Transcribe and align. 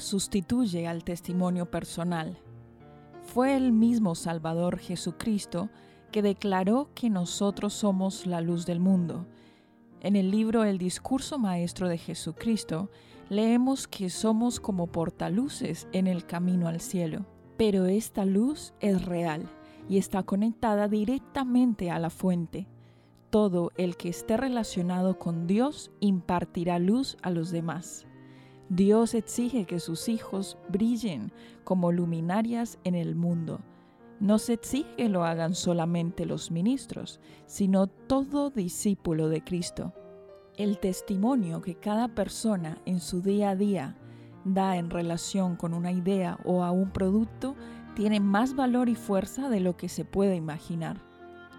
Sustituye 0.00 0.86
al 0.86 1.04
testimonio 1.04 1.70
personal. 1.70 2.38
Fue 3.22 3.56
el 3.56 3.72
mismo 3.72 4.14
Salvador 4.14 4.78
Jesucristo 4.78 5.70
que 6.10 6.22
declaró 6.22 6.90
que 6.94 7.10
nosotros 7.10 7.72
somos 7.72 8.26
la 8.26 8.40
luz 8.40 8.66
del 8.66 8.80
mundo. 8.80 9.26
En 10.00 10.16
el 10.16 10.30
libro 10.30 10.64
El 10.64 10.78
discurso 10.78 11.38
maestro 11.38 11.88
de 11.88 11.98
Jesucristo 11.98 12.90
leemos 13.28 13.86
que 13.86 14.10
somos 14.10 14.58
como 14.58 14.88
portaluces 14.88 15.86
en 15.92 16.06
el 16.06 16.26
camino 16.26 16.66
al 16.68 16.80
cielo. 16.80 17.26
Pero 17.56 17.86
esta 17.86 18.24
luz 18.24 18.72
es 18.80 19.04
real 19.04 19.48
y 19.88 19.98
está 19.98 20.22
conectada 20.22 20.88
directamente 20.88 21.90
a 21.90 21.98
la 21.98 22.10
fuente. 22.10 22.66
Todo 23.30 23.70
el 23.76 23.96
que 23.96 24.08
esté 24.08 24.36
relacionado 24.36 25.18
con 25.18 25.46
Dios 25.46 25.92
impartirá 26.00 26.78
luz 26.78 27.16
a 27.22 27.30
los 27.30 27.50
demás. 27.50 28.06
Dios 28.70 29.14
exige 29.14 29.64
que 29.64 29.80
sus 29.80 30.08
hijos 30.08 30.56
brillen 30.68 31.32
como 31.64 31.90
luminarias 31.90 32.78
en 32.84 32.94
el 32.94 33.16
mundo. 33.16 33.58
No 34.20 34.38
se 34.38 34.52
exige 34.52 34.94
que 34.94 35.08
lo 35.08 35.24
hagan 35.24 35.56
solamente 35.56 36.24
los 36.24 36.52
ministros, 36.52 37.18
sino 37.46 37.88
todo 37.88 38.50
discípulo 38.50 39.28
de 39.28 39.42
Cristo. 39.42 39.92
El 40.56 40.78
testimonio 40.78 41.60
que 41.62 41.74
cada 41.74 42.14
persona 42.14 42.80
en 42.86 43.00
su 43.00 43.22
día 43.22 43.50
a 43.50 43.56
día 43.56 43.96
da 44.44 44.76
en 44.76 44.88
relación 44.90 45.56
con 45.56 45.74
una 45.74 45.90
idea 45.90 46.38
o 46.44 46.62
a 46.62 46.70
un 46.70 46.92
producto 46.92 47.56
tiene 47.96 48.20
más 48.20 48.54
valor 48.54 48.88
y 48.88 48.94
fuerza 48.94 49.48
de 49.48 49.58
lo 49.58 49.76
que 49.76 49.88
se 49.88 50.04
puede 50.04 50.36
imaginar. 50.36 51.02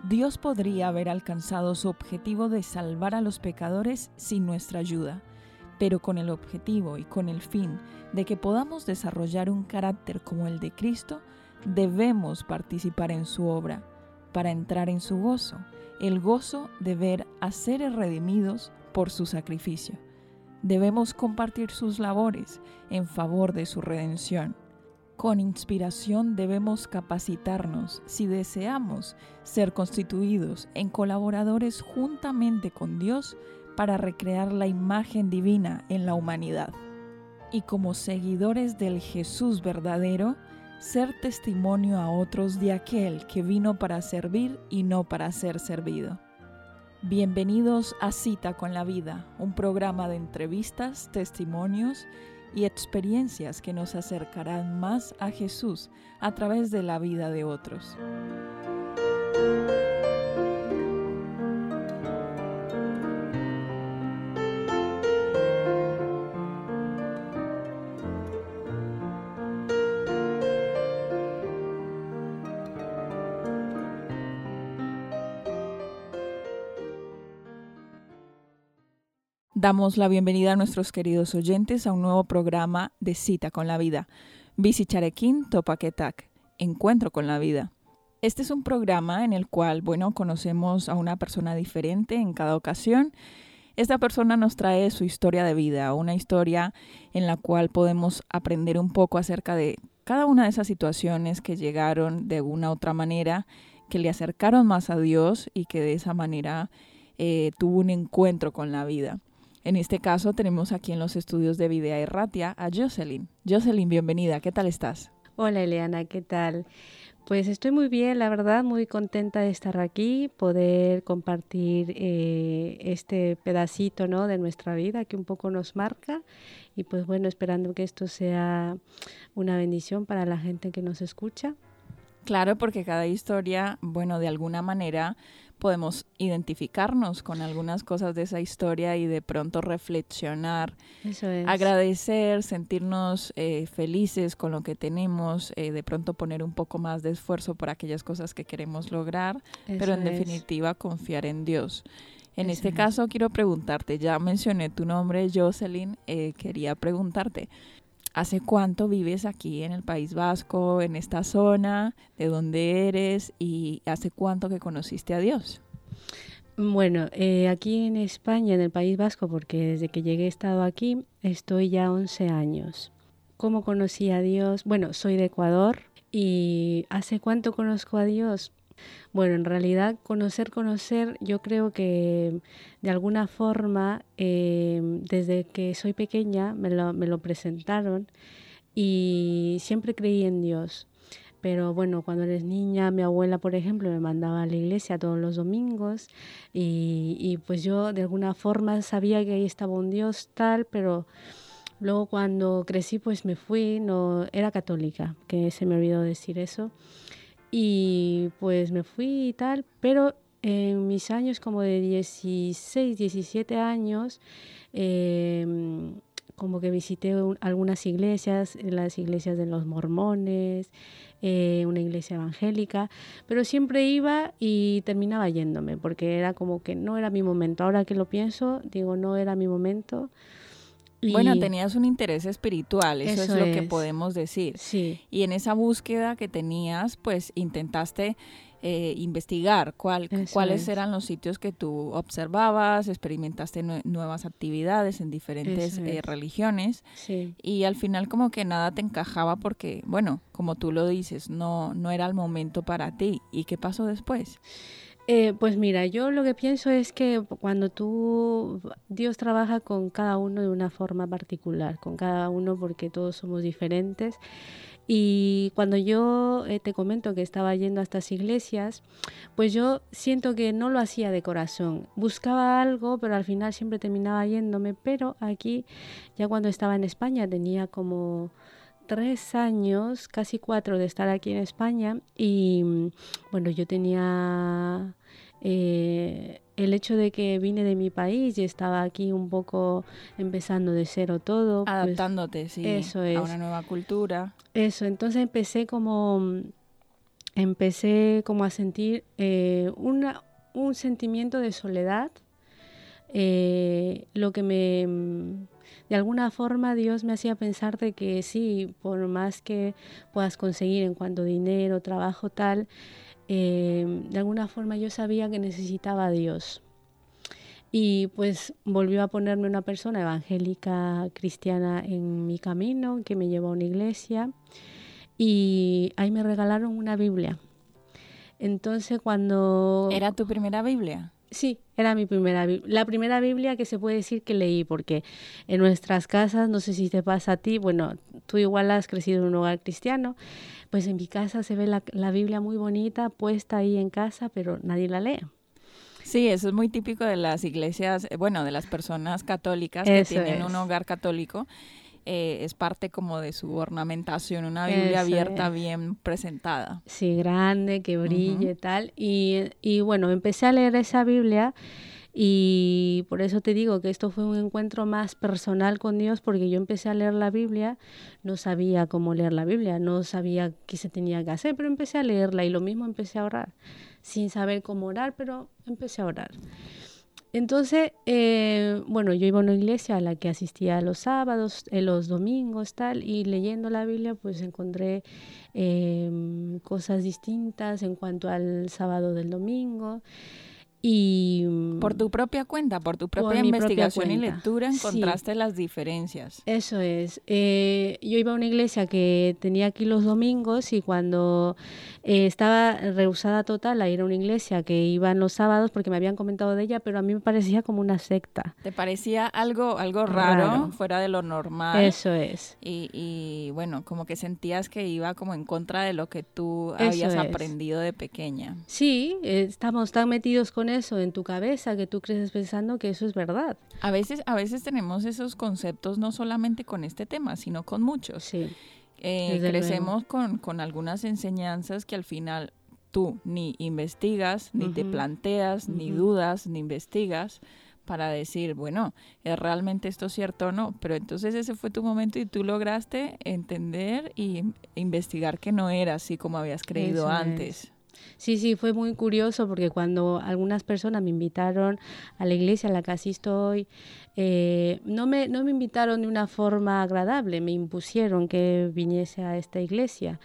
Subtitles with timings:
[0.07, 5.21] Dios podría haber alcanzado su objetivo de salvar a los pecadores sin nuestra ayuda
[5.81, 7.79] pero con el objetivo y con el fin
[8.13, 11.21] de que podamos desarrollar un carácter como el de Cristo,
[11.65, 13.83] debemos participar en su obra
[14.31, 15.57] para entrar en su gozo,
[15.99, 19.97] el gozo de ver a seres redimidos por su sacrificio.
[20.61, 24.55] Debemos compartir sus labores en favor de su redención.
[25.17, 33.35] Con inspiración debemos capacitarnos si deseamos ser constituidos en colaboradores juntamente con Dios
[33.75, 36.73] para recrear la imagen divina en la humanidad.
[37.51, 40.35] Y como seguidores del Jesús verdadero,
[40.79, 46.19] ser testimonio a otros de aquel que vino para servir y no para ser servido.
[47.03, 52.07] Bienvenidos a Cita con la Vida, un programa de entrevistas, testimonios
[52.55, 55.89] y experiencias que nos acercarán más a Jesús
[56.19, 57.97] a través de la vida de otros.
[79.61, 83.77] Damos la bienvenida a nuestros queridos oyentes a un nuevo programa de Cita con la
[83.77, 84.07] Vida.
[84.55, 87.71] Bici Charequín Topaquetac, Encuentro con la Vida.
[88.23, 92.55] Este es un programa en el cual, bueno, conocemos a una persona diferente en cada
[92.55, 93.13] ocasión.
[93.75, 96.73] Esta persona nos trae su historia de vida, una historia
[97.13, 99.75] en la cual podemos aprender un poco acerca de
[100.05, 103.45] cada una de esas situaciones que llegaron de una u otra manera,
[103.91, 106.71] que le acercaron más a Dios y que de esa manera
[107.19, 109.19] eh, tuvo un encuentro con la vida.
[109.63, 113.27] En este caso tenemos aquí en los estudios de Videa Erratia a Jocelyn.
[113.47, 115.11] Jocelyn, bienvenida, ¿qué tal estás?
[115.35, 116.65] Hola Eliana, ¿qué tal?
[117.27, 123.37] Pues estoy muy bien, la verdad, muy contenta de estar aquí, poder compartir eh, este
[123.43, 124.25] pedacito ¿no?
[124.25, 126.23] de nuestra vida que un poco nos marca
[126.75, 128.77] y pues bueno, esperando que esto sea
[129.35, 131.53] una bendición para la gente que nos escucha.
[132.25, 135.17] Claro, porque cada historia, bueno, de alguna manera
[135.61, 140.73] podemos identificarnos con algunas cosas de esa historia y de pronto reflexionar,
[141.45, 147.03] agradecer, sentirnos eh, felices con lo que tenemos, eh, de pronto poner un poco más
[147.03, 151.83] de esfuerzo por aquellas cosas que queremos lograr, pero en definitiva confiar en Dios.
[152.35, 157.49] En este caso quiero preguntarte, ya mencioné tu nombre, Jocelyn, eh, quería preguntarte,
[158.13, 161.95] ¿Hace cuánto vives aquí en el País Vasco, en esta zona?
[162.17, 163.31] ¿De dónde eres?
[163.39, 165.61] ¿Y hace cuánto que conociste a Dios?
[166.57, 170.63] Bueno, eh, aquí en España, en el País Vasco, porque desde que llegué he estado
[170.63, 172.91] aquí, estoy ya 11 años.
[173.37, 174.65] ¿Cómo conocí a Dios?
[174.65, 175.79] Bueno, soy de Ecuador
[176.11, 178.51] y ¿hace cuánto conozco a Dios?
[179.13, 182.39] Bueno, en realidad conocer, conocer, yo creo que
[182.81, 188.07] de alguna forma, em, desde que soy pequeña, me lo, me lo presentaron
[188.75, 190.87] y siempre creí en Dios.
[191.41, 195.17] Pero bueno, cuando eres niña, mi abuela, por ejemplo, me mandaba a la iglesia todos
[195.19, 196.07] los domingos
[196.53, 201.07] y, y, pues yo de alguna forma sabía que ahí estaba un Dios tal, pero
[201.79, 206.71] luego cuando crecí pues me fui, no era católica, que se me olvidó decir eso.
[207.51, 214.19] Y pues me fui y tal, pero en mis años como de 16, 17 años,
[214.73, 215.95] em,
[216.35, 220.71] como que visité algunas iglesias, las iglesias de los mormones,
[221.21, 222.89] eh, una iglesia evangélica,
[223.27, 227.63] pero siempre iba y terminaba yéndome, porque era como que no era mi momento.
[227.63, 230.09] Ahora que lo pienso, digo, no era mi momento.
[231.01, 234.57] Bueno, tenías un interés espiritual, eso, es lo que podemos decir.
[234.57, 235.01] Sí.
[235.09, 238.17] Y en esa búsqueda que tenías, pues intentaste
[238.63, 245.79] eh, investigar cuál, cuáles eran los sitios que tú observabas, experimentaste nuevas actividades en diferentes
[245.79, 247.33] eh, religiones sí.
[247.41, 251.73] y al final como que nada te encajaba porque, bueno, como tú lo dices, no,
[251.73, 253.19] no era el momento para ti.
[253.31, 254.39] ¿Y qué pasó después?
[255.07, 260.17] Eh, pues mira, yo lo que pienso es que cuando tú, Dios trabaja con cada
[260.17, 264.19] uno de una forma particular, con cada uno porque todos somos diferentes.
[264.87, 268.83] Y cuando yo eh, te comento que estaba yendo a estas iglesias,
[269.35, 271.87] pues yo siento que no lo hacía de corazón.
[271.95, 274.73] Buscaba algo, pero al final siempre terminaba yéndome.
[274.73, 275.65] Pero aquí,
[276.17, 278.31] ya cuando estaba en España, tenía como
[278.91, 282.91] tres años, casi cuatro de estar aquí en España y
[283.31, 284.93] bueno, yo tenía
[285.39, 289.85] eh, el hecho de que vine de mi país y estaba aquí un poco
[290.17, 291.63] empezando de cero todo.
[291.63, 293.15] Pues Adaptándote, sí, eso es.
[293.15, 294.35] a una nueva cultura.
[294.53, 296.41] Eso, entonces empecé como,
[297.33, 300.21] empecé como a sentir eh, una,
[300.53, 302.11] un sentimiento de soledad,
[303.13, 305.47] eh, lo que me
[305.91, 309.75] de alguna forma Dios me hacía pensar de que sí, por más que
[310.13, 312.69] puedas conseguir en cuanto a dinero, trabajo, tal,
[313.27, 316.63] eh, de alguna forma yo sabía que necesitaba a Dios.
[317.73, 323.49] Y pues volvió a ponerme una persona evangélica cristiana en mi camino, que me llevó
[323.49, 324.31] a una iglesia,
[325.17, 327.37] y ahí me regalaron una Biblia.
[328.39, 329.89] Entonces cuando...
[329.91, 331.11] ¿Era tu primera Biblia?
[331.31, 335.03] Sí, era mi primera la primera Biblia que se puede decir que leí, porque
[335.47, 337.95] en nuestras casas, no sé si te pasa a ti, bueno,
[338.25, 340.17] tú igual has crecido en un hogar cristiano,
[340.69, 344.27] pues en mi casa se ve la, la Biblia muy bonita puesta ahí en casa,
[344.27, 345.21] pero nadie la lee.
[346.03, 350.03] Sí, eso es muy típico de las iglesias, eh, bueno, de las personas católicas que
[350.03, 351.47] tienen un hogar católico
[352.05, 356.81] eh, es parte como de su ornamentación, una Biblia abierta, bien presentada.
[356.85, 358.93] Sí, grande, que brille y tal.
[358.95, 361.53] Y, y bueno, empecé a leer esa Biblia
[362.13, 366.49] y por eso te digo que esto fue un encuentro más personal con Dios, porque
[366.49, 367.77] yo empecé a leer la Biblia,
[368.23, 371.99] no sabía cómo leer la Biblia, no sabía qué se tenía que hacer, pero empecé
[371.99, 373.53] a leerla y lo mismo empecé a orar,
[374.01, 376.31] sin saber cómo orar, pero empecé a orar.
[377.33, 381.81] Entonces, eh, bueno, yo iba a una iglesia a la que asistía los sábados, eh,
[381.81, 385.03] los domingos, tal, y leyendo la Biblia, pues encontré
[385.53, 390.01] em, cosas distintas en cuanto al sábado del domingo.
[390.81, 391.45] Y
[391.79, 396.41] por tu propia cuenta, por tu propia investigación y lectura encontraste las diferencias.
[396.47, 397.21] Eso es.
[397.27, 401.55] Eh, yo iba a una iglesia que tenía aquí los domingos y cuando
[402.03, 405.91] eh, estaba rehusada total a ir a una iglesia que iba en los sábados porque
[405.91, 408.55] me habían comentado de ella, pero a mí me parecía como una secta.
[408.63, 411.83] ¿Te parecía algo, algo raro, fuera de lo normal?
[411.83, 412.57] Eso es.
[412.59, 416.73] Y, y, bueno, como que sentías que iba como en contra de lo que tú
[416.79, 418.57] habías aprendido de pequeña.
[418.65, 423.05] Sí, estamos tan metidos con eso en tu cabeza que tú crees pensando que eso
[423.05, 423.57] es verdad.
[423.81, 428.23] A veces, a veces tenemos esos conceptos no solamente con este tema, sino con muchos.
[428.23, 428.49] Sí
[429.03, 432.53] Eh, crecemos con, con algunas enseñanzas que al final
[432.91, 437.41] tú ni investigas, ni te planteas, ni dudas, ni investigas
[437.85, 440.75] para decir, bueno, ¿es realmente esto cierto o no?
[440.79, 444.43] Pero entonces ese fue tu momento y tú lograste entender y
[444.75, 447.70] investigar que no era así como habías creído antes.
[448.17, 451.79] Sí, sí, fue muy curioso porque cuando algunas personas me invitaron
[452.17, 453.67] a la iglesia a la que asisto hoy,
[454.15, 459.37] eh, no, me, no me invitaron de una forma agradable, me impusieron que viniese a
[459.37, 460.19] esta iglesia.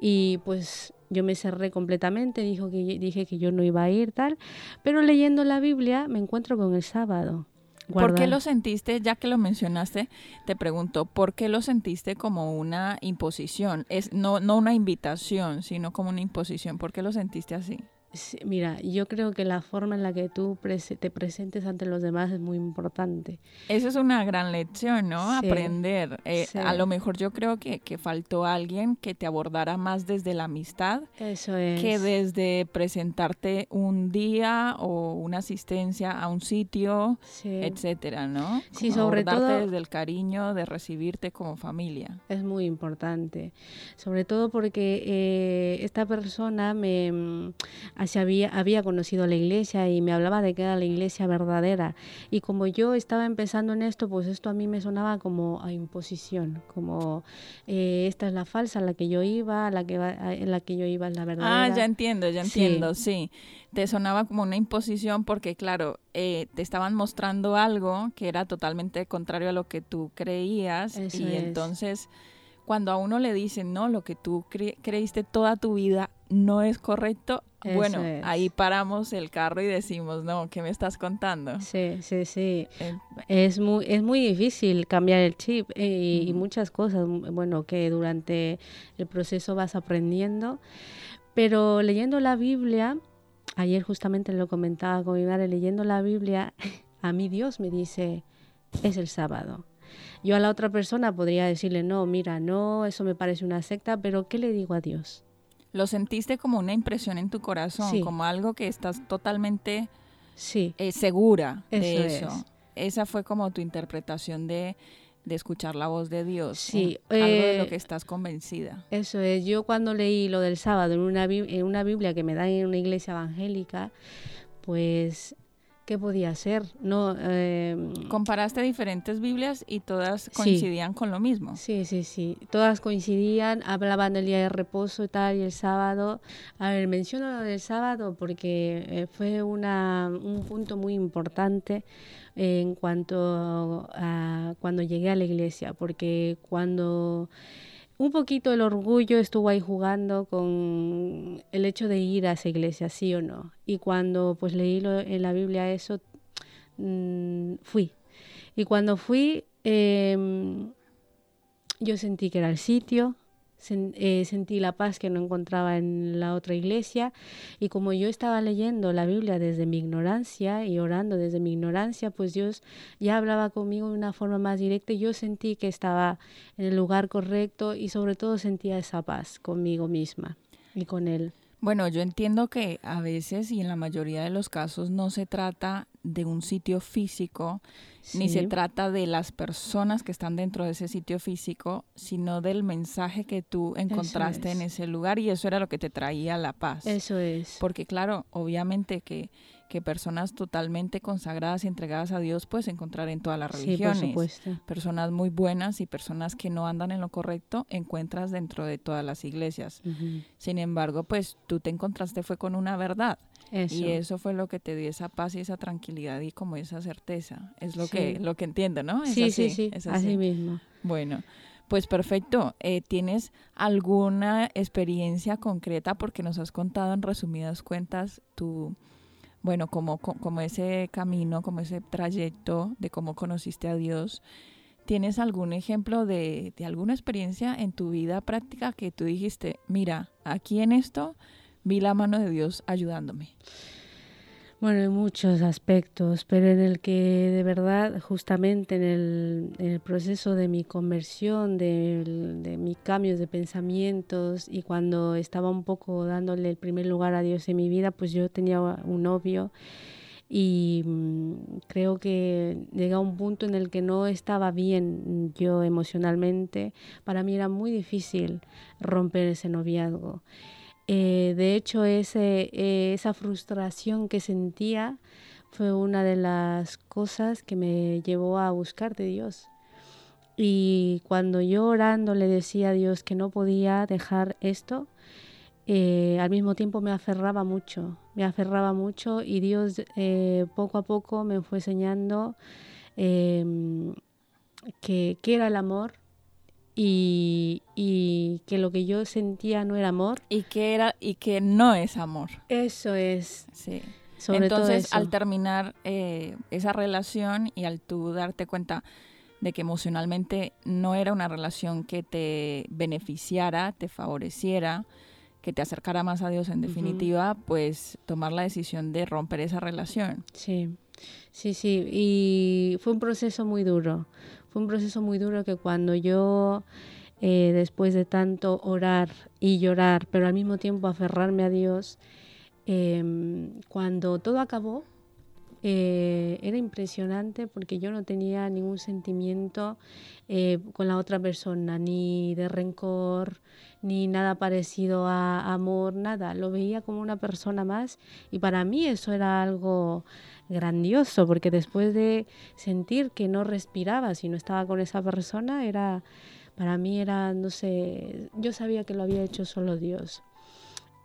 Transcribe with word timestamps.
Y 0.00 0.38
pues 0.44 0.92
yo 1.10 1.24
me 1.24 1.34
cerré 1.34 1.70
completamente, 1.70 2.42
dijo 2.42 2.70
que, 2.70 2.98
dije 2.98 3.26
que 3.26 3.38
yo 3.38 3.52
no 3.52 3.62
iba 3.62 3.82
a 3.82 3.90
ir 3.90 4.12
tal, 4.12 4.38
pero 4.82 5.02
leyendo 5.02 5.44
la 5.44 5.60
Biblia 5.60 6.08
me 6.08 6.18
encuentro 6.18 6.56
con 6.56 6.74
el 6.74 6.82
sábado. 6.82 7.46
¿Por 7.92 8.14
qué 8.14 8.26
lo 8.26 8.40
sentiste, 8.40 9.00
ya 9.00 9.14
que 9.16 9.28
lo 9.28 9.38
mencionaste, 9.38 10.08
te 10.44 10.56
pregunto, 10.56 11.04
¿por 11.04 11.34
qué 11.34 11.48
lo 11.48 11.62
sentiste 11.62 12.16
como 12.16 12.58
una 12.58 12.98
imposición? 13.00 13.86
Es 13.88 14.12
no, 14.12 14.40
no 14.40 14.56
una 14.56 14.74
invitación, 14.74 15.62
sino 15.62 15.92
como 15.92 16.10
una 16.10 16.20
imposición. 16.20 16.78
¿Por 16.78 16.92
qué 16.92 17.02
lo 17.02 17.12
sentiste 17.12 17.54
así? 17.54 17.78
Mira, 18.44 18.80
yo 18.80 19.06
creo 19.06 19.32
que 19.32 19.44
la 19.44 19.62
forma 19.62 19.94
en 19.94 20.02
la 20.02 20.12
que 20.12 20.28
tú 20.28 20.58
te 20.98 21.10
presentes 21.10 21.66
ante 21.66 21.86
los 21.86 22.02
demás 22.02 22.30
es 22.30 22.40
muy 22.40 22.56
importante. 22.56 23.38
Esa 23.68 23.88
es 23.88 23.96
una 23.96 24.24
gran 24.24 24.52
lección, 24.52 25.08
¿no? 25.08 25.32
Aprender. 25.32 26.20
Eh, 26.24 26.46
a 26.54 26.74
lo 26.74 26.86
mejor 26.86 27.16
yo 27.16 27.32
creo 27.32 27.58
que, 27.58 27.80
que, 27.80 27.98
faltó 27.98 28.44
alguien 28.44 28.96
que 28.96 29.14
te 29.14 29.26
abordara 29.26 29.76
más 29.76 30.06
desde 30.06 30.34
la 30.34 30.44
amistad 30.44 31.02
Eso 31.18 31.56
es. 31.56 31.80
que 31.80 31.98
desde 31.98 32.66
presentarte 32.66 33.66
un 33.70 34.10
día 34.10 34.76
o 34.78 35.14
una 35.14 35.38
asistencia 35.38 36.12
a 36.12 36.28
un 36.28 36.40
sitio, 36.40 37.18
etcétera, 37.44 38.26
¿no? 38.26 38.62
sí, 38.70 38.92
sobre 38.92 39.24
todo 39.24 39.46
desde 39.60 39.76
el 39.76 39.88
cariño 39.88 40.54
de 40.54 40.64
recibirte 40.64 41.32
como 41.32 41.56
familia. 41.56 42.18
Es 42.28 42.42
muy 42.42 42.64
importante, 42.64 43.52
sobre 43.96 44.24
todo 44.24 44.50
porque 44.50 45.02
eh, 45.06 45.84
esta 45.84 46.06
persona 46.06 46.74
me 46.74 47.52
mm, 48.14 48.18
había, 48.18 48.48
había 48.48 48.82
conocido 48.82 49.26
la 49.26 49.34
iglesia 49.34 49.88
y 49.88 50.00
me 50.00 50.12
hablaba 50.12 50.42
de 50.42 50.54
que 50.54 50.62
era 50.62 50.76
la 50.76 50.84
iglesia 50.84 51.26
verdadera. 51.26 51.94
Y 52.30 52.40
como 52.40 52.66
yo 52.66 52.94
estaba 52.94 53.26
empezando 53.26 53.72
en 53.72 53.82
esto, 53.82 54.08
pues 54.08 54.26
esto 54.26 54.50
a 54.50 54.52
mí 54.52 54.66
me 54.66 54.80
sonaba 54.80 55.18
como 55.18 55.62
a 55.62 55.72
imposición, 55.72 56.62
como 56.72 57.24
eh, 57.66 58.06
esta 58.08 58.28
es 58.28 58.32
la 58.32 58.44
falsa, 58.44 58.80
la 58.80 58.94
que 58.94 59.08
yo 59.08 59.22
iba, 59.22 59.70
la 59.70 59.84
que 59.84 59.94
en 59.96 60.50
la 60.50 60.60
que 60.60 60.76
yo 60.76 60.86
iba 60.86 61.08
es 61.08 61.16
la 61.16 61.24
verdadera. 61.24 61.64
Ah, 61.64 61.76
ya 61.76 61.84
entiendo, 61.84 62.28
ya 62.28 62.42
entiendo, 62.42 62.94
sí. 62.94 63.30
Te 63.72 63.86
sonaba 63.86 64.24
como 64.24 64.42
una 64.42 64.56
imposición 64.56 65.24
porque, 65.24 65.56
claro, 65.56 65.98
eh, 66.14 66.46
te 66.54 66.62
estaban 66.62 66.94
mostrando 66.94 67.56
algo 67.56 68.10
que 68.14 68.28
era 68.28 68.44
totalmente 68.46 69.06
contrario 69.06 69.50
a 69.50 69.52
lo 69.52 69.68
que 69.68 69.80
tú 69.82 70.10
creías 70.14 70.98
y 71.14 71.34
entonces 71.34 72.08
cuando 72.66 72.90
a 72.90 72.96
uno 72.96 73.18
le 73.18 73.32
dicen, 73.32 73.72
no, 73.72 73.88
lo 73.88 74.02
que 74.02 74.16
tú 74.16 74.44
creíste 74.82 75.22
toda 75.22 75.56
tu 75.56 75.74
vida 75.74 76.10
no 76.28 76.62
es 76.62 76.78
correcto, 76.78 77.42
bueno, 77.74 78.00
ahí 78.22 78.48
paramos 78.48 79.12
el 79.12 79.30
carro 79.30 79.60
y 79.60 79.66
decimos, 79.66 80.24
no, 80.24 80.48
¿qué 80.50 80.62
me 80.62 80.70
estás 80.70 80.98
contando? 80.98 81.60
Sí, 81.60 81.98
sí, 82.00 82.24
sí. 82.24 82.68
Eh, 82.78 82.96
es, 83.28 83.58
muy, 83.58 83.84
es 83.88 84.02
muy 84.02 84.20
difícil 84.20 84.86
cambiar 84.86 85.20
el 85.20 85.36
chip 85.36 85.70
eh, 85.74 86.22
y, 86.22 86.32
muchas 86.32 86.70
cosas, 86.70 87.06
bueno, 87.06 87.64
que 87.64 87.90
durante 87.90 88.58
el 88.98 89.06
proceso 89.06 89.54
vas 89.54 89.74
aprendiendo. 89.74 90.58
Pero 91.34 91.82
leyendo 91.82 92.20
la 92.20 92.36
Biblia, 92.36 92.98
ayer 93.56 93.82
justamente 93.82 94.32
lo 94.32 94.48
comentaba 94.48 95.02
con 95.02 95.16
mi 95.16 95.24
madre, 95.24 95.48
leyendo 95.48 95.84
la 95.84 96.02
Biblia, 96.02 96.54
a 97.02 97.12
mí 97.12 97.28
Dios 97.28 97.60
me 97.60 97.70
dice, 97.70 98.22
es 98.82 98.96
el 98.96 99.08
sábado. 99.08 99.64
Yo 100.22 100.34
a 100.34 100.40
la 100.40 100.50
otra 100.50 100.70
persona 100.70 101.14
podría 101.14 101.46
decirle, 101.46 101.82
no, 101.82 102.06
mira, 102.06 102.40
no, 102.40 102.86
eso 102.86 103.04
me 103.04 103.14
parece 103.14 103.44
una 103.44 103.62
secta, 103.62 103.96
pero 103.96 104.28
¿qué 104.28 104.38
le 104.38 104.52
digo 104.52 104.74
a 104.74 104.80
Dios? 104.80 105.25
Lo 105.76 105.86
sentiste 105.86 106.38
como 106.38 106.58
una 106.58 106.72
impresión 106.72 107.18
en 107.18 107.28
tu 107.28 107.40
corazón, 107.40 108.00
como 108.00 108.24
algo 108.24 108.54
que 108.54 108.66
estás 108.66 109.06
totalmente 109.06 109.88
sí. 110.34 110.74
Eh, 110.78 110.90
segura 110.90 111.64
de 111.70 112.06
eso. 112.06 112.28
Esa 112.74 113.04
fue 113.04 113.24
como 113.24 113.50
tu 113.50 113.60
interpretación 113.60 114.46
de, 114.46 114.74
escuchar 115.28 115.76
la 115.76 115.88
voz 115.88 116.08
de 116.08 116.24
Dios. 116.24 116.58
Sí. 116.58 116.98
algo 117.10 117.24
de 117.26 117.58
lo 117.58 117.64
eh, 117.64 117.68
que 117.68 117.74
estás 117.74 118.06
convencida. 118.06 118.86
Eso 118.90 119.20
es. 119.20 119.44
Yo 119.44 119.64
cuando 119.64 119.92
leí 119.92 120.30
lo 120.30 120.40
del 120.40 120.56
sábado 120.56 120.94
en 120.94 121.00
una, 121.00 121.24
en 121.24 121.62
una 121.62 121.82
Biblia 121.82 122.14
que 122.14 122.22
me 122.22 122.34
dan 122.34 122.48
en 122.48 122.66
una 122.66 122.78
iglesia 122.78 123.12
evangélica, 123.12 123.92
pues 124.62 125.36
qué 125.86 125.98
podía 125.98 126.34
ser. 126.34 126.64
No, 126.80 127.16
em, 127.18 128.08
Comparaste 128.08 128.60
diferentes 128.60 129.20
Biblias 129.20 129.64
y 129.68 129.80
todas 129.80 130.30
coincidían 130.34 130.92
con 130.92 131.10
lo 131.10 131.20
mismo. 131.20 131.56
Sí, 131.56 131.84
sí, 131.84 132.02
sí. 132.02 132.36
Todas 132.50 132.80
coincidían, 132.80 133.62
hablaban 133.64 134.12
del 134.12 134.26
día 134.26 134.38
de 134.38 134.48
reposo 134.48 135.04
y 135.04 135.08
tal, 135.08 135.36
y 135.36 135.42
el 135.42 135.52
sábado. 135.52 136.20
A 136.58 136.70
ver, 136.70 136.88
menciono 136.88 137.30
lo 137.30 137.40
del 137.40 137.60
sábado 137.60 138.16
porque 138.18 138.84
eh, 138.88 139.06
fue 139.06 139.42
una, 139.44 140.10
un 140.10 140.44
punto 140.44 140.76
muy 140.76 140.94
importante 140.94 141.84
en 142.34 142.74
cuanto 142.74 143.88
a 143.94 144.54
cuando 144.60 144.82
llegué 144.82 145.08
a 145.08 145.16
la 145.16 145.24
iglesia, 145.24 145.72
porque 145.72 146.36
cuando 146.42 147.30
un 147.98 148.12
poquito 148.12 148.52
el 148.52 148.60
orgullo 148.60 149.18
estuvo 149.18 149.48
ahí 149.48 149.60
jugando 149.60 150.26
con 150.26 151.42
el 151.52 151.64
hecho 151.64 151.88
de 151.88 151.98
ir 151.98 152.26
a 152.26 152.32
esa 152.32 152.48
iglesia, 152.48 152.88
sí 152.88 153.14
o 153.14 153.22
no. 153.22 153.52
Y 153.64 153.78
cuando 153.78 154.36
pues 154.38 154.52
leí 154.54 154.82
en 154.84 155.22
la 155.22 155.32
Biblia 155.32 155.72
eso, 155.72 156.00
mm, 156.76 157.54
fui. 157.62 157.92
Y 158.54 158.64
cuando 158.64 158.96
fui, 158.96 159.44
em, 159.64 160.72
yo 161.80 161.96
sentí 161.96 162.30
que 162.30 162.38
era 162.38 162.50
el 162.50 162.58
sitio, 162.58 163.14
eh, 163.70 164.24
sentí 164.24 164.60
la 164.60 164.72
paz 164.72 164.98
que 164.98 165.10
no 165.10 165.22
encontraba 165.22 165.78
en 165.78 166.20
la 166.20 166.34
otra 166.34 166.54
iglesia 166.54 167.12
y 167.58 167.68
como 167.68 167.92
yo 167.92 168.08
estaba 168.08 168.40
leyendo 168.40 168.92
la 168.92 169.06
Biblia 169.06 169.38
desde 169.38 169.66
mi 169.66 169.78
ignorancia 169.78 170.64
y 170.66 170.78
orando 170.78 171.16
desde 171.16 171.40
mi 171.40 171.52
ignorancia, 171.52 172.10
pues 172.10 172.34
Dios 172.34 172.62
ya 173.00 173.16
hablaba 173.16 173.50
conmigo 173.50 173.88
de 173.88 173.94
una 173.94 174.12
forma 174.12 174.38
más 174.38 174.60
directa 174.60 174.92
y 174.92 174.98
yo 174.98 175.12
sentí 175.12 175.56
que 175.56 175.68
estaba 175.68 176.18
en 176.58 176.66
el 176.66 176.76
lugar 176.76 177.08
correcto 177.08 177.74
y 177.74 177.88
sobre 177.88 178.14
todo 178.14 178.38
sentía 178.38 178.78
esa 178.78 179.02
paz 179.02 179.38
conmigo 179.38 179.88
misma 179.88 180.36
y 180.74 180.84
con 180.84 181.08
Él. 181.08 181.32
Bueno, 181.60 181.88
yo 181.88 182.02
entiendo 182.02 182.48
que 182.48 182.78
a 182.82 183.00
veces 183.00 183.50
y 183.50 183.60
en 183.60 183.68
la 183.68 183.76
mayoría 183.76 184.22
de 184.22 184.30
los 184.30 184.48
casos 184.48 184.90
no 184.90 185.10
se 185.10 185.26
trata 185.26 185.88
de 186.06 186.24
un 186.24 186.40
sitio 186.40 186.80
físico, 186.80 187.60
ni 188.14 188.28
se 188.28 188.46
trata 188.46 188.90
de 188.92 189.06
las 189.08 189.32
personas 189.32 190.04
que 190.04 190.12
están 190.12 190.36
dentro 190.36 190.64
de 190.64 190.70
ese 190.70 190.86
sitio 190.86 191.18
físico, 191.18 191.84
sino 191.96 192.40
del 192.40 192.62
mensaje 192.62 193.24
que 193.24 193.42
tú 193.42 193.74
encontraste 193.76 194.52
en 194.52 194.62
ese 194.62 194.86
lugar 194.86 195.18
y 195.18 195.30
eso 195.30 195.48
era 195.48 195.58
lo 195.58 195.68
que 195.68 195.78
te 195.78 195.90
traía 195.90 196.38
la 196.38 196.52
paz. 196.52 196.86
Eso 196.86 197.18
es. 197.18 197.56
Porque 197.58 197.86
claro, 197.86 198.26
obviamente 198.30 199.00
que 199.00 199.30
que 199.68 199.82
personas 199.82 200.32
totalmente 200.32 201.00
consagradas 201.00 201.64
y 201.64 201.68
entregadas 201.68 202.12
a 202.12 202.20
Dios 202.20 202.46
puedes 202.46 202.68
encontrar 202.68 203.08
en 203.08 203.20
todas 203.20 203.38
las 203.38 203.50
religiones. 203.50 204.40
Personas 204.66 205.10
muy 205.10 205.30
buenas 205.30 205.80
y 205.80 205.86
personas 205.86 206.36
que 206.36 206.50
no 206.50 206.66
andan 206.66 206.92
en 206.92 207.00
lo 207.00 207.08
correcto 207.08 207.66
encuentras 207.68 208.30
dentro 208.30 208.64
de 208.64 208.78
todas 208.78 209.04
las 209.04 209.24
iglesias. 209.24 209.82
Sin 210.38 210.58
embargo, 210.58 211.04
pues 211.04 211.36
tú 211.46 211.60
te 211.60 211.70
encontraste 211.70 212.22
fue 212.22 212.36
con 212.36 212.54
una 212.54 212.76
verdad. 212.76 213.18
Y 213.52 213.88
eso 213.90 214.18
fue 214.18 214.32
lo 214.34 214.48
que 214.48 214.58
te 214.58 214.74
dio 214.74 214.90
esa 214.90 215.08
paz 215.08 215.34
y 215.34 215.40
esa 215.40 215.56
tranquilidad 215.56 216.20
y 216.20 216.32
como 216.32 216.56
esa 216.56 216.80
certeza. 216.80 217.54
Es 217.60 217.76
lo 217.76 217.88
que 217.88 218.18
lo 218.20 218.34
que 218.34 218.44
entiendo, 218.44 218.82
¿no? 218.82 219.06
sí, 219.06 219.30
sí, 219.30 219.50
sí, 219.50 219.70
así. 219.88 220.16
mismo. 220.16 220.60
Bueno, 220.82 221.22
pues 221.68 221.86
perfecto. 221.86 222.54
Eh, 222.60 222.80
¿Tienes 222.80 223.32
alguna 223.54 224.50
experiencia 224.54 225.36
concreta? 225.36 225.94
Porque 225.94 226.22
nos 226.22 226.38
has 226.38 226.52
contado 226.52 226.92
en 226.92 227.02
resumidas 227.02 227.62
cuentas 227.62 228.20
tu 228.34 228.74
bueno, 229.42 229.68
como, 229.68 229.98
como 229.98 230.40
ese 230.40 230.88
camino, 230.90 231.40
como 231.40 231.60
ese 231.60 231.80
trayecto 231.80 232.74
de 232.80 232.90
cómo 232.90 233.14
conociste 233.14 233.68
a 233.68 233.76
Dios. 233.76 234.20
¿Tienes 234.86 235.20
algún 235.20 235.52
ejemplo 235.52 236.04
de, 236.04 236.52
de 236.56 236.64
alguna 236.64 236.94
experiencia 236.94 237.54
en 237.54 237.70
tu 237.70 237.90
vida 237.90 238.20
práctica 238.20 238.72
que 238.72 238.90
tú 238.90 239.04
dijiste, 239.04 239.60
mira, 239.68 240.10
aquí 240.24 240.60
en 240.62 240.72
esto 240.72 241.14
vi 241.66 241.80
la 241.80 241.94
mano 241.94 242.18
de 242.20 242.30
Dios 242.30 242.62
ayudándome? 242.66 243.30
Bueno, 244.60 244.80
en 244.80 244.92
muchos 244.92 245.42
aspectos, 245.42 246.24
pero 246.24 246.46
en 246.46 246.60
el 246.60 246.80
que 246.80 247.30
de 247.34 247.42
verdad, 247.42 248.00
justamente 248.00 248.76
en 248.76 249.52
el, 249.58 249.80
proceso 249.80 250.34
de 250.34 250.48
mi 250.48 250.64
conversión, 250.64 251.58
de, 251.58 252.04
de 252.42 252.56
mis 252.56 252.78
cambios 252.78 253.18
de 253.18 253.26
pensamientos 253.26 254.46
y 254.48 254.62
cuando 254.62 255.14
estaba 255.14 255.50
un 255.50 255.64
poco 255.64 256.06
dándole 256.06 256.48
el 256.48 256.56
primer 256.56 256.86
lugar 256.86 257.14
a 257.14 257.20
Dios 257.20 257.48
en 257.48 257.56
mi 257.56 257.68
vida, 257.68 257.90
pues 257.90 258.12
yo 258.12 258.30
tenía 258.30 258.60
un 258.60 259.02
novio 259.02 259.50
y 260.28 260.82
mm, 260.84 261.58
creo 261.68 261.98
que 261.98 262.66
llegué 262.72 262.94
a 262.94 262.98
un 262.98 263.16
punto 263.16 263.46
en 263.46 263.54
el 263.54 263.70
que 263.70 263.82
no 263.82 264.06
estaba 264.06 264.50
bien 264.50 265.32
yo 265.34 265.62
emocionalmente. 265.62 266.72
Para 267.04 267.22
mí 267.22 267.34
era 267.34 267.48
muy 267.48 267.70
difícil 267.70 268.40
romper 268.80 269.28
ese 269.28 269.48
noviazgo. 269.48 270.22
Eh, 270.88 271.34
de 271.36 271.54
hecho, 271.56 271.84
eh, 271.84 272.92
esa 272.94 273.14
frustración 273.14 274.08
que 274.08 274.20
sentía 274.20 274.98
fue 275.50 275.72
una 275.72 276.04
de 276.04 276.16
las 276.16 276.76
cosas 276.76 277.42
que 277.42 277.56
me 277.56 278.02
llevó 278.02 278.38
a 278.38 278.50
buscar 278.50 278.94
de 278.94 279.06
Dios. 279.06 279.48
Y 280.36 281.02
cuando 281.08 281.40
yo 281.40 281.66
orando 281.66 282.14
le 282.14 282.28
decía 282.28 282.70
a 282.70 282.72
Dios 282.72 283.02
que 283.02 283.14
no 283.14 283.30
podía 283.30 283.86
dejar 283.86 284.36
esto, 284.40 284.86
eh, 285.66 286.18
al 286.20 286.30
mismo 286.30 286.54
tiempo 286.54 286.80
me 286.80 286.92
aferraba 286.92 287.42
mucho, 287.42 287.96
me 288.14 288.24
aferraba 288.24 288.72
mucho 288.72 289.22
y 289.22 289.40
Dios 289.40 289.82
eh, 289.96 290.46
poco 290.54 290.78
a 290.78 290.82
poco 290.82 291.24
me 291.24 291.40
fue 291.40 291.58
enseñando 291.58 292.36
em, 292.96 293.94
que, 294.80 295.18
era 295.24 295.48
el 295.48 295.56
amor 295.56 295.94
y, 296.76 298.42
que 298.46 298.58
lo 298.58 298.70
que 298.70 298.84
yo 298.84 299.04
sentía 299.04 299.64
no 299.64 299.76
era 299.76 299.88
amor. 299.88 300.20
Y 300.28 300.42
que, 300.42 300.74
era, 300.74 300.94
y 301.00 301.14
que 301.14 301.40
no 301.40 301.74
es 301.74 301.96
amor. 301.96 302.30
Eso 302.48 302.94
es. 302.94 303.46
Sí. 303.52 303.82
Entonces, 304.28 304.92
al 304.92 305.08
terminar 305.08 305.74
eh, 305.84 306.36
esa 306.50 306.72
relación 306.72 307.50
y 307.54 307.64
al 307.64 307.80
tú 307.80 308.12
darte 308.12 308.46
cuenta 308.46 308.84
de 309.40 309.52
que 309.52 309.60
emocionalmente 309.60 310.52
no 310.64 310.94
era 310.94 311.12
una 311.12 311.28
relación 311.28 311.84
que 311.84 312.02
te 312.02 312.66
beneficiara, 312.70 313.72
te 313.72 313.88
favoreciera, 313.88 314.84
que 315.42 315.52
te 315.52 315.62
acercara 315.62 316.02
más 316.02 316.22
a 316.22 316.30
Dios 316.30 316.48
en 316.48 316.60
definitiva, 316.60 317.36
pues 317.46 317.98
tomar 318.06 318.32
la 318.32 318.42
decisión 318.42 318.92
de 318.92 319.06
romper 319.06 319.40
esa 319.40 319.60
relación. 319.60 320.24
Sí, 320.32 320.70
sí, 321.30 321.54
sí. 321.54 321.86
Y 321.92 322.78
fue 322.80 322.94
un 322.94 322.98
proceso 322.98 323.44
muy 323.44 323.62
duro. 323.62 324.06
Fue 324.56 324.62
un 324.62 324.68
proceso 324.68 325.02
muy 325.02 325.18
duro 325.18 325.44
que 325.44 325.56
cuando 325.56 325.94
yo, 325.94 326.62
eh, 327.20 327.50
después 327.52 327.92
de 327.92 328.06
tanto 328.06 328.58
orar 328.62 329.10
y 329.38 329.58
llorar, 329.58 330.06
pero 330.10 330.26
al 330.26 330.32
mismo 330.32 330.56
tiempo 330.56 330.88
aferrarme 330.88 331.42
a 331.44 331.50
Dios, 331.50 331.98
em, 332.64 333.60
cuando 333.68 334.18
todo 334.18 334.40
acabó, 334.40 334.82
eh, 335.68 336.38
era 336.42 336.56
impresionante 336.56 337.48
porque 337.48 337.80
yo 337.80 337.90
no 337.90 338.04
tenía 338.04 338.48
ningún 338.48 338.78
sentimiento 338.78 339.78
eh, 340.28 340.60
con 340.72 340.86
la 340.86 340.96
otra 340.96 341.18
persona, 341.18 341.76
ni 341.76 342.36
de 342.36 342.48
rencor, 342.48 343.40
ni 343.82 344.06
nada 344.06 344.36
parecido 344.36 345.08
a 345.08 345.52
amor, 345.52 345.94
nada. 345.94 346.34
Lo 346.34 346.52
veía 346.52 346.82
como 346.82 347.00
una 347.00 347.16
persona 347.16 347.64
más 347.64 347.98
y 348.30 348.38
para 348.38 348.64
mí 348.64 348.86
eso 348.86 349.12
era 349.12 349.42
algo 349.42 350.04
grandioso 350.48 351.26
porque 351.26 351.50
después 351.50 351.92
de 351.94 352.28
sentir 352.54 353.10
que 353.10 353.26
no 353.26 353.42
respiraba 353.42 354.14
si 354.14 354.28
no 354.28 354.36
estaba 354.36 354.64
con 354.66 354.78
esa 354.78 355.02
persona, 355.02 355.66
era 355.66 356.04
para 356.54 356.78
mí 356.78 357.00
era, 357.00 357.34
no 357.34 357.50
sé, 357.50 358.30
yo 358.34 358.52
sabía 358.52 358.84
que 358.84 358.94
lo 358.94 359.02
había 359.02 359.24
hecho 359.24 359.44
solo 359.44 359.76
Dios. 359.76 360.22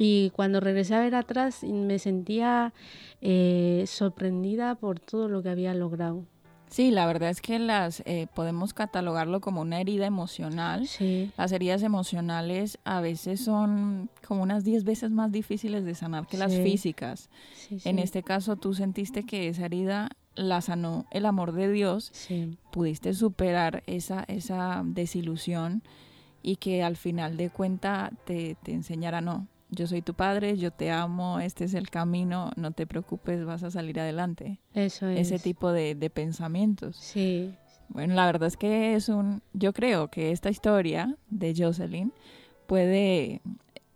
Y 0.04 0.32
cuando 0.32 0.60
regresé 0.60 0.96
a 0.96 1.00
ver 1.00 1.14
atrás 1.14 1.64
me 1.64 2.00
sentía 2.00 2.74
eh, 3.22 3.84
sorprendida 3.86 4.74
por 4.74 5.00
todo 5.00 5.30
lo 5.30 5.44
que 5.44 5.50
había 5.50 5.76
logrado. 5.76 6.26
Sí, 6.72 6.90
la 6.90 7.06
verdad 7.06 7.30
es 7.30 7.40
que 7.40 7.60
las 7.60 8.02
eh, 8.08 8.26
podemos 8.34 8.74
catalogarlo 8.74 9.42
como 9.42 9.62
una 9.62 9.80
herida 9.80 10.08
emocional. 10.08 10.90
Las 11.38 11.52
heridas 11.52 11.84
emocionales 11.84 12.80
a 12.84 13.00
veces 13.00 13.42
son 13.42 14.10
como 14.28 14.42
unas 14.42 14.64
10 14.64 14.86
veces 14.86 15.12
más 15.12 15.32
difíciles 15.32 15.86
de 15.86 15.94
sanar 15.94 16.26
que 16.26 16.38
las 16.38 16.52
físicas. 16.52 17.30
en 17.70 18.00
este 18.00 18.24
caso 18.24 18.56
tú 18.56 18.74
sentiste 18.74 19.24
que 19.24 19.50
esa 19.50 19.66
herida 19.66 20.10
la 20.34 20.62
sanó 20.62 21.06
el 21.12 21.28
amor 21.28 21.52
de 21.52 21.72
Dios. 21.72 22.12
Pudiste 22.72 23.14
superar 23.14 23.84
esa, 23.86 24.24
esa 24.28 24.82
desilusión 24.84 25.84
y 26.42 26.56
que 26.56 26.82
al 26.82 26.98
final 26.98 27.38
de 27.38 27.52
cuenta 27.52 28.12
te, 28.26 28.56
te 28.64 28.74
enseñara 28.74 29.22
no 29.22 29.48
yo 29.72 29.88
soy 29.88 30.02
tu 30.02 30.14
padre, 30.14 30.58
yo 30.58 30.72
te 30.72 30.92
amo, 30.92 31.40
este 31.40 31.64
es 31.64 31.74
el 31.74 31.90
camino, 31.90 32.52
no 32.58 32.72
te 32.72 32.86
preocupes, 32.86 33.46
vas 33.46 33.64
a 33.64 33.72
salir 33.72 34.00
adelante. 34.00 34.60
Eso 34.74 35.08
es. 35.08 35.32
Ese 35.32 35.40
tipo 35.40 35.72
de, 35.72 35.96
pensamientos. 36.14 36.98
Sí. 36.98 37.56
Bueno, 37.88 38.14
la 38.14 38.26
verdad 38.26 38.48
es 38.48 38.58
que 38.58 38.96
es 38.96 39.10
un, 39.10 39.42
yo 39.54 39.74
creo 39.74 40.10
que 40.10 40.32
esta 40.32 40.50
historia 40.50 41.18
de 41.30 41.54
Jocelyn 41.58 42.14
puede 42.68 43.42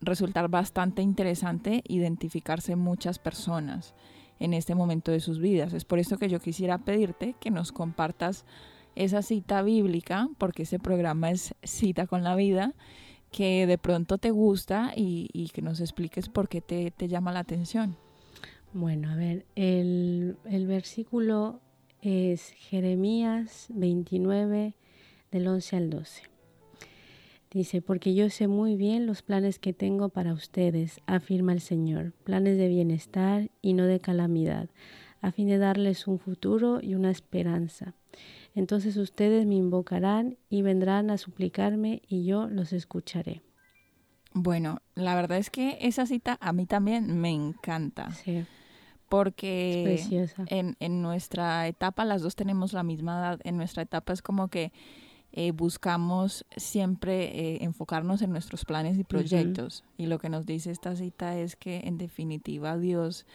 resultar 0.01 0.47
bastante 0.49 1.01
interesante 1.01 1.83
identificarse 1.87 2.75
muchas 2.75 3.19
personas 3.19 3.93
en 4.39 4.53
este 4.53 4.75
momento 4.75 5.11
de 5.11 5.19
sus 5.19 5.39
vidas. 5.39 5.73
Es 5.73 5.83
por 5.83 5.99
eso 5.99 6.17
que 6.17 6.29
yo 6.29 6.39
quisiera 6.39 6.77
pedirte 6.77 7.35
que 7.39 7.51
nos 7.51 7.71
compartas 7.71 8.45
esa 8.95 9.21
cita 9.21 9.61
bíblica, 9.61 10.29
porque 10.37 10.63
ese 10.63 10.79
programa 10.79 11.31
es 11.31 11.53
cita 11.63 12.07
con 12.07 12.23
la 12.23 12.35
vida, 12.35 12.73
que 13.35 13.67
de 13.67 13.77
pronto 13.77 14.17
te 14.17 14.31
gusta 14.31 14.93
y, 14.95 15.49
que 15.53 15.61
nos 15.61 15.81
expliques 15.81 16.29
por 16.29 16.47
qué 16.47 16.61
te, 16.61 17.07
llama 17.09 17.33
la 17.33 17.41
atención. 17.41 17.97
Bueno, 18.71 19.09
a 19.09 19.17
ver, 19.17 19.45
el, 19.55 20.37
el 20.45 20.67
versículo 20.67 21.59
es 22.01 22.51
Jeremías 22.51 23.67
29 23.71 24.73
del 25.31 25.47
11 25.49 25.75
al 25.75 25.89
12. 25.89 26.23
Dice, 27.51 27.81
porque 27.81 28.15
yo 28.15 28.29
sé 28.29 28.47
muy 28.47 28.77
bien 28.77 29.05
los 29.05 29.21
planes 29.21 29.59
que 29.59 29.73
tengo 29.73 30.07
para 30.07 30.31
ustedes, 30.31 31.01
afirma 31.05 31.51
el 31.51 31.59
Señor, 31.59 32.13
planes 32.23 32.57
de 32.57 32.69
bienestar 32.69 33.51
y 33.61 33.73
no 33.73 33.83
de 33.83 33.99
calamidad, 33.99 34.69
a 35.19 35.33
fin 35.33 35.49
de 35.49 35.57
darles 35.57 36.07
un 36.07 36.19
futuro 36.19 36.79
y 36.81 36.95
una 36.95 37.11
esperanza. 37.11 37.95
Entonces 38.55 38.97
ustedes 38.97 39.45
me 39.45 39.55
invocarán 39.55 40.37
y 40.49 40.61
vendrán 40.61 41.11
a 41.11 41.17
suplicarme 41.17 42.01
y 42.07 42.25
yo 42.25 42.47
los 42.47 42.73
escucharé. 42.73 43.41
Bueno, 44.33 44.79
la 44.95 45.15
verdad 45.15 45.37
es 45.37 45.49
que 45.49 45.77
esa 45.81 46.05
cita 46.05 46.37
a 46.41 46.53
mí 46.53 46.65
también 46.65 47.19
me 47.19 47.31
encanta. 47.31 48.11
Sí. 48.11 48.45
Porque 49.09 50.01
en, 50.47 50.75
en, 50.79 51.01
nuestra 51.01 51.67
etapa, 51.67 52.05
las 52.05 52.21
dos 52.21 52.35
tenemos 52.35 52.73
la 52.73 52.83
misma 52.83 53.19
edad, 53.19 53.39
en 53.43 53.55
nuestra 53.55 53.83
etapa 53.83 54.13
es 54.13 54.21
como 54.21 54.47
que 54.47 54.71
eh, 55.37 55.51
buscamos 55.51 56.45
siempre 56.55 57.25
eh, 57.25 57.57
enfocarnos 57.65 58.21
en 58.21 58.31
nuestros 58.31 58.63
planes 58.63 58.97
y 58.97 59.03
proyectos. 59.03 59.83
Y 59.97 60.05
lo 60.05 60.17
que 60.17 60.29
nos 60.29 60.45
dice 60.45 60.71
esta 60.71 60.95
cita 60.95 61.37
es 61.37 61.57
que 61.57 61.81
en 61.83 61.97
definitiva 61.97 62.77
Dios 62.77 63.25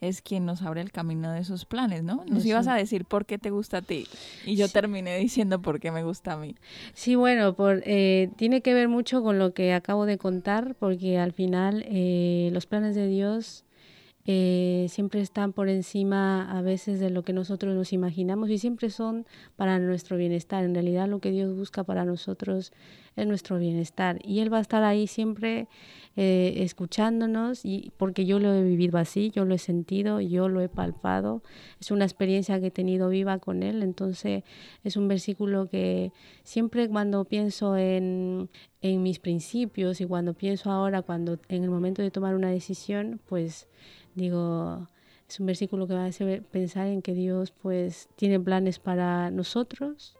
es 0.00 0.22
quien 0.22 0.44
nos 0.44 0.62
abre 0.62 0.80
el 0.80 0.92
camino 0.92 1.32
de 1.32 1.40
esos 1.40 1.64
planes, 1.64 2.02
¿no? 2.02 2.24
Nos 2.26 2.44
ibas 2.44 2.66
a 2.66 2.74
decir 2.74 3.04
por 3.04 3.26
qué 3.26 3.38
te 3.38 3.50
gusta 3.50 3.78
a 3.78 3.82
ti 3.82 4.06
y 4.44 4.56
yo 4.56 4.68
terminé 4.68 5.18
diciendo 5.18 5.60
por 5.60 5.80
qué 5.80 5.90
me 5.90 6.02
gusta 6.02 6.32
a 6.32 6.36
mí. 6.36 6.56
Sí, 6.92 7.14
bueno, 7.14 7.54
por, 7.54 7.82
eh, 7.84 8.30
tiene 8.36 8.60
que 8.60 8.74
ver 8.74 8.88
mucho 8.88 9.22
con 9.22 9.38
lo 9.38 9.54
que 9.54 9.72
acabo 9.72 10.06
de 10.06 10.18
contar 10.18 10.74
porque 10.78 11.18
al 11.18 11.32
final 11.32 11.84
eh, 11.88 12.50
los 12.52 12.66
planes 12.66 12.94
de 12.94 13.08
Dios 13.08 13.64
eh, 14.26 14.86
siempre 14.88 15.20
están 15.20 15.52
por 15.52 15.68
encima 15.68 16.50
a 16.50 16.62
veces 16.62 16.98
de 16.98 17.10
lo 17.10 17.22
que 17.22 17.34
nosotros 17.34 17.74
nos 17.74 17.92
imaginamos 17.92 18.48
y 18.48 18.58
siempre 18.58 18.88
son 18.88 19.26
para 19.56 19.78
nuestro 19.78 20.16
bienestar. 20.16 20.64
En 20.64 20.74
realidad 20.74 21.08
lo 21.08 21.18
que 21.18 21.30
Dios 21.30 21.54
busca 21.54 21.84
para 21.84 22.06
nosotros 22.06 22.72
es 23.16 23.26
nuestro 23.26 23.58
bienestar 23.58 24.18
y 24.24 24.40
Él 24.40 24.52
va 24.52 24.58
a 24.58 24.62
estar 24.62 24.82
ahí 24.82 25.06
siempre 25.06 25.68
eh, 26.16 26.54
escuchándonos 26.58 27.64
y 27.64 27.92
porque 27.96 28.24
yo 28.24 28.38
lo 28.38 28.52
he 28.54 28.62
vivido 28.62 28.98
así, 28.98 29.30
yo 29.30 29.44
lo 29.44 29.54
he 29.54 29.58
sentido, 29.58 30.20
yo 30.20 30.48
lo 30.48 30.60
he 30.60 30.68
palpado, 30.68 31.42
es 31.80 31.90
una 31.90 32.04
experiencia 32.04 32.60
que 32.60 32.68
he 32.68 32.70
tenido 32.70 33.08
viva 33.10 33.38
con 33.38 33.62
Él, 33.62 33.82
entonces 33.82 34.42
es 34.84 34.96
un 34.96 35.06
versículo 35.06 35.68
que 35.68 36.12
siempre 36.42 36.88
cuando 36.88 37.24
pienso 37.24 37.76
en, 37.76 38.48
en 38.84 39.02
mis 39.02 39.18
principios 39.18 40.00
y 40.00 40.06
cuando 40.06 40.34
pienso 40.34 40.70
ahora, 40.70 41.02
cuando 41.02 41.38
en 41.48 41.64
el 41.64 41.70
momento 41.70 42.02
de 42.02 42.10
tomar 42.10 42.34
una 42.34 42.50
decisión, 42.50 43.20
pues 43.26 43.66
Digo, 44.14 44.86
es 45.28 45.40
un 45.40 45.46
versículo 45.46 45.86
que 45.86 45.94
va 45.94 46.04
a 46.04 46.06
hacer 46.06 46.42
pensar 46.42 46.86
en 46.86 47.02
que 47.02 47.14
Dios 47.14 47.50
pues 47.50 48.08
tiene 48.16 48.38
planes 48.38 48.78
para 48.78 49.30
nosotros 49.30 50.16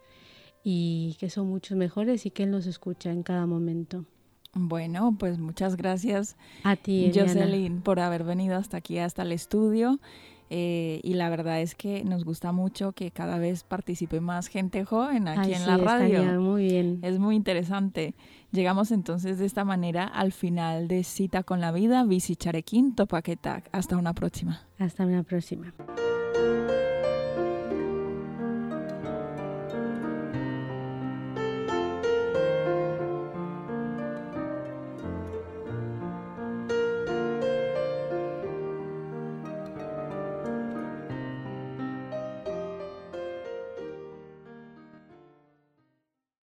y 0.64 1.16
que 1.20 1.30
son 1.30 1.48
muchos 1.48 1.76
mejores 1.76 2.26
y 2.26 2.30
que 2.30 2.44
Él 2.44 2.50
nos 2.50 2.66
escucha 2.66 3.12
en 3.12 3.22
cada 3.22 3.46
momento. 3.46 4.04
Bueno, 4.56 5.16
pues 5.18 5.38
muchas 5.38 5.76
gracias 5.76 6.36
a 6.62 6.76
ti, 6.76 7.10
Jocelyn, 7.12 7.80
por 7.80 7.98
haber 7.98 8.22
venido 8.22 8.56
hasta 8.56 8.76
aquí, 8.76 8.98
hasta 8.98 9.22
el 9.22 9.32
estudio. 9.32 10.00
Eh, 10.50 11.00
y 11.02 11.14
la 11.14 11.28
verdad 11.30 11.60
es 11.60 11.74
que 11.74 12.04
nos 12.04 12.24
gusta 12.24 12.52
mucho 12.52 12.92
que 12.92 13.10
cada 13.10 13.38
vez 13.38 13.64
participe 13.64 14.20
más 14.20 14.48
gente 14.48 14.84
joven 14.84 15.28
aquí 15.28 15.54
en 15.54 15.66
la 15.66 15.76
radio. 15.76 16.40
muy 16.40 16.64
bien. 16.64 17.00
Es 17.02 17.18
muy 17.18 17.36
interesante. 17.36 18.14
Llegamos 18.52 18.90
entonces 18.92 19.38
de 19.38 19.46
esta 19.46 19.64
manera 19.64 20.04
al 20.04 20.32
final 20.32 20.86
de 20.86 21.02
Cita 21.02 21.42
con 21.42 21.60
la 21.60 21.72
Vida, 21.72 22.04
Bici 22.04 22.36
Charequín, 22.36 22.94
Topaquetac. 22.94 23.68
Hasta 23.72 23.96
una 23.96 24.12
próxima. 24.12 24.60
Hasta 24.78 25.04
una 25.04 25.22
próxima. 25.22 25.72